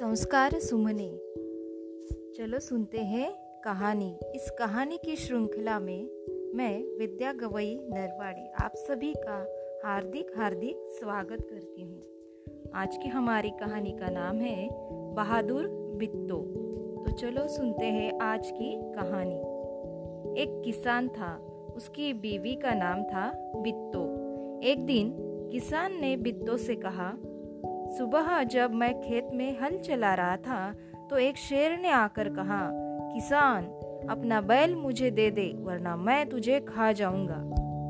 संस्कार 0.00 0.58
सुमने। 0.58 1.08
चलो 2.36 2.58
सुनते 2.58 2.98
हैं 2.98 3.32
कहानी। 3.64 4.18
इस 4.34 4.50
कहानी 4.58 4.96
की 4.96 5.16
श्रृंखला 5.16 5.78
में 5.80 6.08
मैं, 6.54 6.98
विद्या 6.98 7.32
गवई 7.32 7.74
नरवाड़ी, 7.90 8.46
आप 8.62 8.72
सभी 8.76 9.12
का 9.16 9.36
हार्दिक 9.84 10.30
हार्दिक 10.36 10.76
स्वागत 10.90 11.46
करती 11.50 11.82
हूँ। 11.82 12.02
आज 12.74 12.96
की 12.96 13.08
हमारी 13.08 13.50
कहानी 13.50 13.90
का 13.90 14.10
नाम 14.10 14.36
है, 14.36 14.68
बहादुर 15.14 15.68
बित्तो 15.96 16.40
तो 17.04 17.12
चलो 17.12 17.48
सुनते 17.48 17.86
हैं 17.86 18.18
आज 18.20 18.50
की 18.50 18.74
कहानी। 18.92 19.38
एक 20.42 20.62
किसान 20.64 21.08
था, 21.08 21.36
उसकी 21.76 22.12
बीवी 22.12 22.54
का 22.54 22.74
नाम 22.74 23.02
था 23.02 23.52
बित्तो 23.56 24.06
एक 24.60 24.86
दिन 24.86 25.14
किसान 25.52 26.00
ने 26.00 26.16
बित्तो 26.16 26.56
से 26.56 26.76
कहा 26.76 27.16
सुबह 27.98 28.42
जब 28.42 28.74
मैं 28.74 29.00
खेत 29.00 29.28
में 29.34 29.58
हल 29.60 29.78
चला 29.78 30.14
रहा 30.14 30.36
था 30.36 30.74
तो 31.10 31.18
एक 31.18 31.36
शेर 31.36 31.78
ने 31.78 31.88
आकर 31.88 32.28
कहा, 32.28 32.70
किसान, 33.14 33.64
अपना 34.10 34.40
बैल 34.40 34.74
मुझे 34.74 35.10
दे 35.10 35.30
दे, 35.30 35.52
वरना 35.56 35.96
मैं 35.96 36.28
तुझे 36.28 36.60
खा 36.60 36.92
जाऊँगा। 36.92 37.40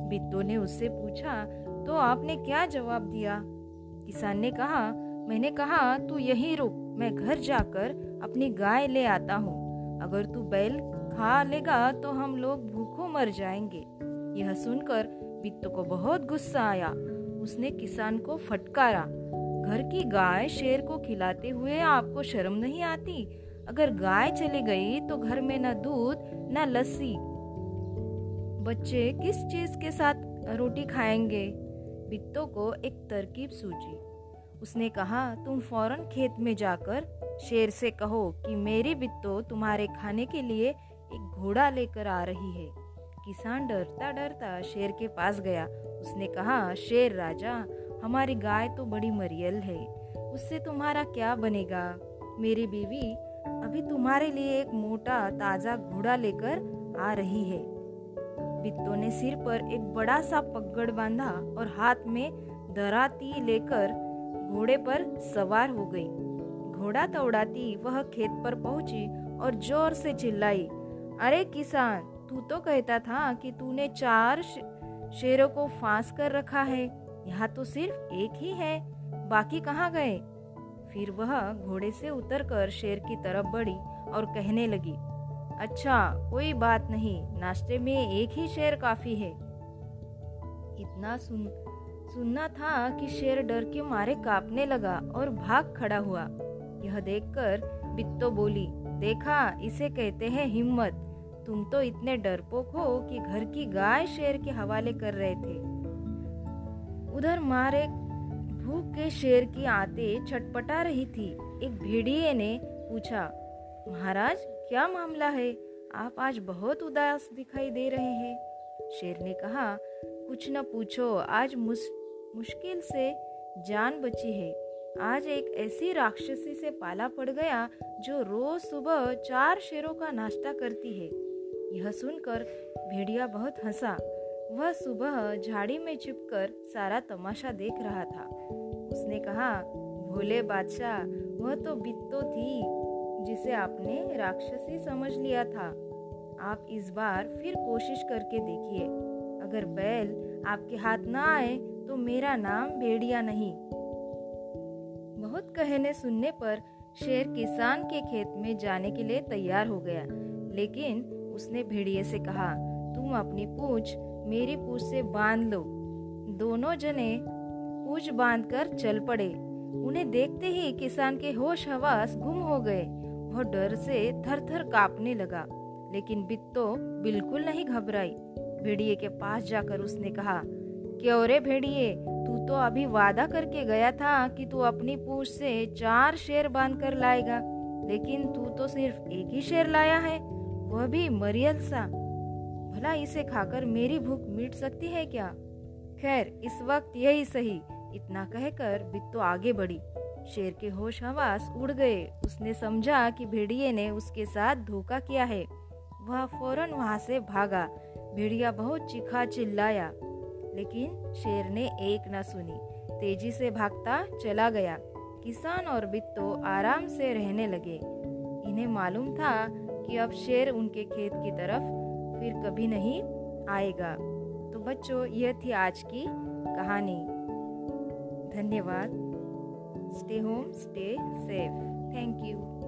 बिट्टो 0.08 0.42
ने 0.42 0.56
उससे 0.56 0.88
पूछा 0.88 1.44
तो 1.86 1.94
आपने 1.94 2.36
क्या 2.36 2.66
जवाब 2.66 3.02
दिया? 3.02 3.42
किसान 3.44 4.38
ने 4.38 4.50
कहा, 4.50 4.92
मैंने 5.28 5.50
कहा, 5.50 5.98
तू 5.98 6.18
यही 6.18 6.54
रुक, 6.54 6.72
मैं 6.98 7.14
घर 7.14 7.38
जाकर 7.38 8.20
अपनी 8.22 8.50
गाय 8.50 8.86
ले 8.86 9.04
आता 9.04 9.34
हूँ। 9.34 10.00
अगर 10.02 10.24
तू 10.24 10.42
बैल 10.42 10.78
खा 11.12 11.42
लेगा 11.42 11.92
तो 11.92 12.10
हम 12.10 12.36
लोग 12.36 12.70
भूखों 12.72 13.08
मर 13.08 13.28
जाएँगे। 13.28 13.86
यह 14.40 14.54
सुनकर 14.54 15.06
बिट्टो 15.42 15.70
को 15.70 15.82
बहुत 15.82 16.26
गुस्सा 16.26 16.62
आया। 16.62 16.88
उसने 17.42 17.70
किसान 17.70 18.18
को 18.18 18.36
फटकारा। 18.36 19.06
घर 19.60 19.82
की 19.82 20.04
गाय 20.04 20.48
शेर 20.48 20.80
को 20.80 20.98
खिलाते 20.98 21.48
हुए 21.48 21.78
आपको 21.78 22.22
शर्म 22.22 22.52
नहीं 22.52 22.82
आती? 22.82 23.24
अगर 23.68 23.90
गाय 23.90 24.30
चली 24.30 24.62
गई 24.62 25.00
तो 25.00 25.16
घर 25.16 25.40
में 25.40 25.58
न 25.58 25.72
दूध, 25.74 26.18
न 26.34 26.64
लस्सी। 26.68 27.16
बच्चे 28.64 29.12
किस 29.12 29.36
चीज़ 29.36 29.78
के 29.78 29.90
साथ 29.90 30.14
रोटी 30.56 30.84
खाएँगे? 30.84 31.52
बित्तो 32.08 32.46
को 32.46 32.74
एक 32.74 32.92
तरकीब 32.92 33.50
सूझी। 33.50 33.96
उसने 34.62 34.88
कहा, 34.88 35.34
तुम 35.34 35.60
फ़ौरन 35.60 36.08
खेत 36.12 36.32
में 36.40 36.56
जाकर 36.56 37.06
शेर 37.44 37.70
से 37.70 37.90
कहो 37.90 38.30
कि 38.46 38.54
मेरी 38.54 38.94
बित्तो 38.94 39.40
तुम्हारे 39.40 39.86
खाने 39.86 40.26
के 40.26 40.42
लिए 40.42 40.70
एक 41.14 41.32
घोड़ा 41.34 41.70
लेकर 41.70 42.06
आ 42.06 42.24
रही 42.24 42.64
है। 42.64 42.70
किसान 43.24 43.66
डरता 43.66 44.12
डरता 44.12 44.62
शेर 44.62 44.90
के 44.90 45.08
पास 45.08 45.40
गया। 45.40 45.64
उसने 46.00 46.26
कहा, 46.26 46.74
शेर 46.74 47.12
राजा 47.12 47.66
हमारी 48.02 48.34
गाय 48.36 48.68
तो 48.68 48.84
बड़ी 48.86 49.10
मरियल 49.10 49.54
है, 49.56 49.78
उससे 50.32 50.58
तुम्हारा 50.58 51.02
क्या 51.06 51.34
बनेगा? 51.36 51.82
मेरी 52.40 52.66
बीवी 52.66 53.12
अभी 53.46 53.82
तुम्हारे 53.82 54.30
लिए 54.30 54.60
एक 54.60 54.72
मोटा, 54.74 55.18
ताज़ा 55.30 55.76
घोड़ा 55.76 56.16
लेकर 56.16 56.96
आ 57.00 57.12
रही 57.12 57.42
है। 57.44 57.58
बित्तो 58.62 58.94
ने 58.94 59.10
सिर 59.10 59.36
पर 59.36 59.72
एक 59.72 59.92
बड़ा 59.94 60.20
सा 60.20 60.40
पगड़ 60.54 60.90
बांधा 60.90 61.30
और 61.58 61.72
हाथ 61.76 62.06
में 62.06 62.30
दराती 62.74 63.40
लेकर 63.44 63.92
घोड़े 64.50 64.76
पर 64.78 65.04
सवार 65.34 65.70
हो 65.70 65.86
गई। 65.86 66.08
घोड़ा 66.74 67.06
दौड़ाती 67.08 67.74
वह 67.76 68.02
खेत 68.04 68.30
पर 68.44 68.54
पहुँची 68.54 69.06
और 69.38 69.54
ज़ोर 69.60 69.92
से 69.94 70.12
चिल्लाई, 70.14 70.68
अरे 71.20 71.44
किसान, 71.46 72.02
तू 72.28 72.40
तो 72.40 72.58
कहता 72.60 72.98
था 72.98 73.32
कि 73.32 73.52
तूने 73.52 73.88
चार 73.90 74.42
शेरों 75.12 75.48
को 75.48 75.66
फांस 75.80 76.12
कर 76.12 76.32
रखा 76.32 76.62
है। 76.62 76.86
यहाँ 77.26 77.48
तो 77.48 77.64
सिर्फ़ 77.64 78.14
एक 78.14 78.30
ही 78.36 78.52
है, 78.52 78.80
बाकी 79.28 79.60
कहाँ 79.60 79.90
गए? 79.92 80.18
फिर 80.92 81.10
वह 81.10 81.52
घोड़े 81.52 81.92
से 81.92 82.10
उतरकर 82.10 82.70
शेर 82.70 82.98
की 82.98 83.16
तरफ़ 83.16 83.46
बढ़ी 83.46 83.76
और 84.12 84.26
कहने 84.34 84.66
लगी 84.66 84.94
अच्छा 85.60 86.28
कोई 86.30 86.52
बात 86.52 86.88
नहीं, 86.90 87.40
नाश्ते 87.40 87.78
में 87.78 88.12
एक 88.12 88.30
ही 88.32 88.48
शेर 88.48 88.76
काफ़ी 88.76 89.14
है। 89.14 89.30
इतना 90.80 91.16
सुन, 91.16 91.48
सुनना 92.14 92.48
था 92.48 92.88
कि 92.90 93.08
शेर 93.08 93.42
डर 93.42 93.64
के 93.64 93.82
मारे 93.82 94.14
कांपने 94.14 94.66
लगा 94.66 95.00
और 95.14 95.30
भाग 95.30 95.74
खड़ा 95.76 95.98
हुआ। 95.98 96.22
यह 96.84 97.00
देखकर 97.00 97.60
बित्तो 97.94 98.30
बोली, 98.30 98.66
देखा, 98.70 99.58
इसे 99.62 99.88
कहते 99.88 100.28
हैं 100.28 100.46
हिम्मत। 100.46 101.06
तुम 101.46 101.64
तो 101.64 101.82
इतने 101.82 102.16
डरपोक 102.16 102.68
हो 102.68 102.98
कि 103.10 103.18
घर 103.18 103.44
की 103.44 103.66
गाय 103.66 104.06
शेर 104.06 104.36
के 104.36 104.50
हवाले 104.50 104.92
कर 104.92 105.14
रहे 105.14 105.34
थे। 105.34 105.69
उधर 107.14 107.38
मारे 107.38 107.86
भूख 108.64 108.94
के 108.94 109.10
शेर 109.10 109.44
की 109.44 109.64
आते 109.64 110.26
छटपटा 110.26 110.82
रही 110.82 111.06
थी। 111.06 111.32
एक 111.64 111.78
भेड़िए 111.82 112.32
ने 112.32 112.60
पूछा 112.62 113.22
महाराज 113.88 114.36
क्या 114.40 114.88
मामला 114.88 115.28
है? 115.28 115.52
आप 115.94 116.14
आज 116.18 116.38
बहुत 116.38 116.82
उदास 116.82 117.28
दिखाई 117.32 117.70
दे 117.70 117.88
रहे 117.88 118.12
हैं। 118.12 118.88
शेर 118.90 119.18
ने 119.22 119.32
कहा 119.32 119.78
कुछ 120.04 120.50
न 120.50 120.62
पूछो 120.62 121.14
आज 121.14 121.54
मुस, 121.54 121.90
मुश्किल 122.36 122.80
से 122.80 123.12
जान 123.58 124.00
बची 124.00 124.32
है। 124.32 124.52
आज 125.00 125.26
एक 125.26 125.54
ऐसी 125.56 125.92
राक्षसी 125.92 126.54
से 126.54 126.70
पाला 126.70 127.08
पड़ 127.08 127.30
गया 127.30 127.68
जो 128.00 128.22
रोज 128.22 128.60
सुबह 128.60 129.12
चार 129.12 129.60
शेरों 129.60 129.94
का 129.94 130.10
नाश्ता 130.10 130.52
करती 130.52 130.92
है। 131.00 131.06
यह 131.78 131.90
सुनकर 131.90 132.44
भेड़िया 132.78 133.26
बहुत 133.26 133.64
हंसा। 133.64 133.96
वह 134.50 134.72
सुबह 134.72 135.36
झाड़ी 135.36 135.78
में 135.78 135.96
छिपकर 135.96 136.50
सारा 136.64 137.00
तमाशा 137.00 137.52
देख 137.52 137.74
रहा 137.80 138.04
था। 138.04 138.24
उसने 138.92 139.18
कहा, 139.18 139.62
भोले 140.10 140.42
बादशाह, 140.42 141.02
वह 141.44 141.54
तो 141.54 141.74
बित्तो 141.74 142.22
थी, 142.22 142.62
जिसे 143.24 143.52
आपने 143.52 144.16
राक्षसी 144.16 144.78
समझ 144.78 145.12
लिया 145.12 145.44
था। 145.44 145.68
आप 146.40 146.66
इस 146.70 146.90
बार 146.90 147.28
फिर 147.42 147.54
कोशिश 147.54 148.02
करके 148.02 148.38
देखिए। 148.38 148.86
अगर 149.42 149.64
बैल 149.64 150.42
आपके 150.46 150.76
हाथ 150.76 150.98
ना 150.98 151.36
आए 151.36 151.56
तो 151.56 151.96
मेरा 151.96 152.36
नाम 152.36 152.70
भेड़िया 152.70 153.20
नहीं। 153.20 153.52
बहुत 155.20 155.52
कहने 155.56 155.92
सुनने 155.92 156.30
पर 156.30 156.60
शेर 157.04 157.28
किसान 157.28 157.84
के 157.84 158.00
खेत 158.00 158.28
में 158.36 158.58
जाने 158.58 158.90
के 158.90 159.02
लिए 159.02 159.20
तैयार 159.20 159.66
हो 159.66 159.80
गया। 159.80 160.06
लेकिन 160.54 161.02
उसने 161.34 161.62
भेड़िए 161.62 162.02
से 162.02 162.18
कहा, 162.18 162.54
तुम 162.94 163.16
अपनी 163.16 163.46
पूछ 163.46 163.96
मेरी 164.26 164.56
पूछ 164.56 164.82
से 164.82 165.02
बाँध 165.02 165.42
लो। 165.44 165.62
दोनों 166.38 166.74
जने 166.74 167.20
पूछ 167.20 168.10
बांधकर 168.10 168.66
चल 168.66 169.00
पड़े। 169.00 169.28
उन्हें 169.86 170.10
देखते 170.10 170.46
ही 170.46 170.72
किसान 170.72 171.16
के 171.16 171.30
होश 171.30 171.68
हवास 171.68 172.16
गुम 172.16 172.38
हो 172.38 172.58
गए। 172.60 172.82
वह 173.32 173.42
डर 173.42 173.74
से 173.74 174.12
थर 174.22 174.40
थर 174.40 174.62
कांपने 174.62 175.14
लगा, 175.14 175.46
लेकिन 175.92 176.26
बित्तो 176.26 176.74
बिल्कुल 177.02 177.44
नहीं 177.44 177.64
घबराई। 177.64 178.10
भेड़िए 178.62 178.94
के 178.94 179.08
पास 179.08 179.42
जाकर 179.42 179.80
उसने 179.80 180.10
कहा, 180.10 180.40
क्यों 180.44 181.24
रे 181.26 181.40
भेड़िए, 181.40 181.94
तू 181.96 182.46
तो 182.46 182.54
अभी 182.54 182.86
वादा 182.86 183.26
करके 183.26 183.64
गया 183.64 183.92
था 183.92 184.28
कि 184.28 184.46
तू 184.46 184.58
अपनी 184.58 184.96
पूछ 184.96 185.28
से 185.28 185.66
चार 185.66 186.16
शेर 186.16 186.48
बाँध 186.48 186.80
कर 186.80 186.94
लाएगा। 186.94 187.40
लेकिन 187.88 188.24
तू 188.24 188.44
तो 188.44 188.66
सिर्फ़ 188.68 189.08
एक 189.08 189.28
ही 189.28 189.40
शेर 189.40 189.68
लाया 189.68 189.98
है, 189.98 190.18
वह 190.68 190.86
भी 190.86 191.08
मरियल 191.08 191.58
सा। 191.60 191.99
भला 192.80 192.94
इसे 192.94 193.22
खाकर 193.22 193.64
मेरी 193.64 193.98
भूख 193.98 194.20
मिट 194.28 194.54
सकती 194.54 194.86
है 194.86 195.06
क्या? 195.06 195.28
खैर, 196.00 196.40
इस 196.44 196.62
वक्त 196.62 196.92
यही 196.96 197.24
सही। 197.24 197.60
इतना 197.94 198.24
कहकर 198.24 198.82
बिट्टू 198.82 199.18
आगे 199.18 199.52
बढ़ी। 199.52 199.78
शेर 200.30 200.56
के 200.60 200.68
होश 200.68 201.02
हवास 201.02 201.52
उड़ 201.56 201.72
गए। 201.72 202.12
उसने 202.24 202.54
समझा 202.54 203.10
कि 203.10 203.26
भेड़िए 203.26 203.72
ने 203.72 203.90
उसके 203.90 204.26
साथ 204.26 204.56
धोखा 204.56 205.00
किया 205.00 205.24
है। 205.24 205.44
वह 206.02 206.26
फ़ौरन 206.26 206.70
वहाँ 206.70 206.98
से 206.98 207.20
भागा। 207.20 207.66
भेड़िया 208.14 208.52
बहुत 208.52 208.80
चिखा 208.80 209.24
चिल्लाया। 209.24 209.92
लेकिन 210.54 211.12
शेर 211.12 211.44
ने 211.50 211.66
एक 211.66 212.00
न 212.08 212.22
सुनी। 212.22 212.58
तेज़ी 213.00 213.32
से 213.32 213.50
भागता 213.50 214.06
चला 214.18 214.50
गया। 214.50 214.78
किसान 215.24 215.66
और 215.66 215.86
बित्तो 215.86 216.42
आराम 216.44 216.86
से 216.86 217.12
रहने 217.12 217.46
लगे। 217.46 217.80
इन्हें 218.50 218.66
मालूम 218.66 219.14
था 219.14 219.46
कि 219.50 219.96
अब 219.96 220.10
शेर 220.10 220.48
उनके 220.48 220.84
खेत 220.84 221.12
की 221.14 221.30
तरफ़ 221.30 221.79
फिर 222.20 222.32
कभी 222.32 222.66
नहीं 222.66 223.02
आएगा। 223.48 223.94
तो 224.52 224.58
बच्चों, 224.58 225.06
यह 225.06 225.32
थी 225.32 225.50
आज 225.50 225.82
की 225.82 226.04
कहानी। 226.56 227.06
धन्यवाद। 228.36 228.90
Stay 229.94 230.18
home 230.18 230.52
stay 230.52 230.96
safe 231.00 231.52
thank 231.96 232.18
you 232.24 232.59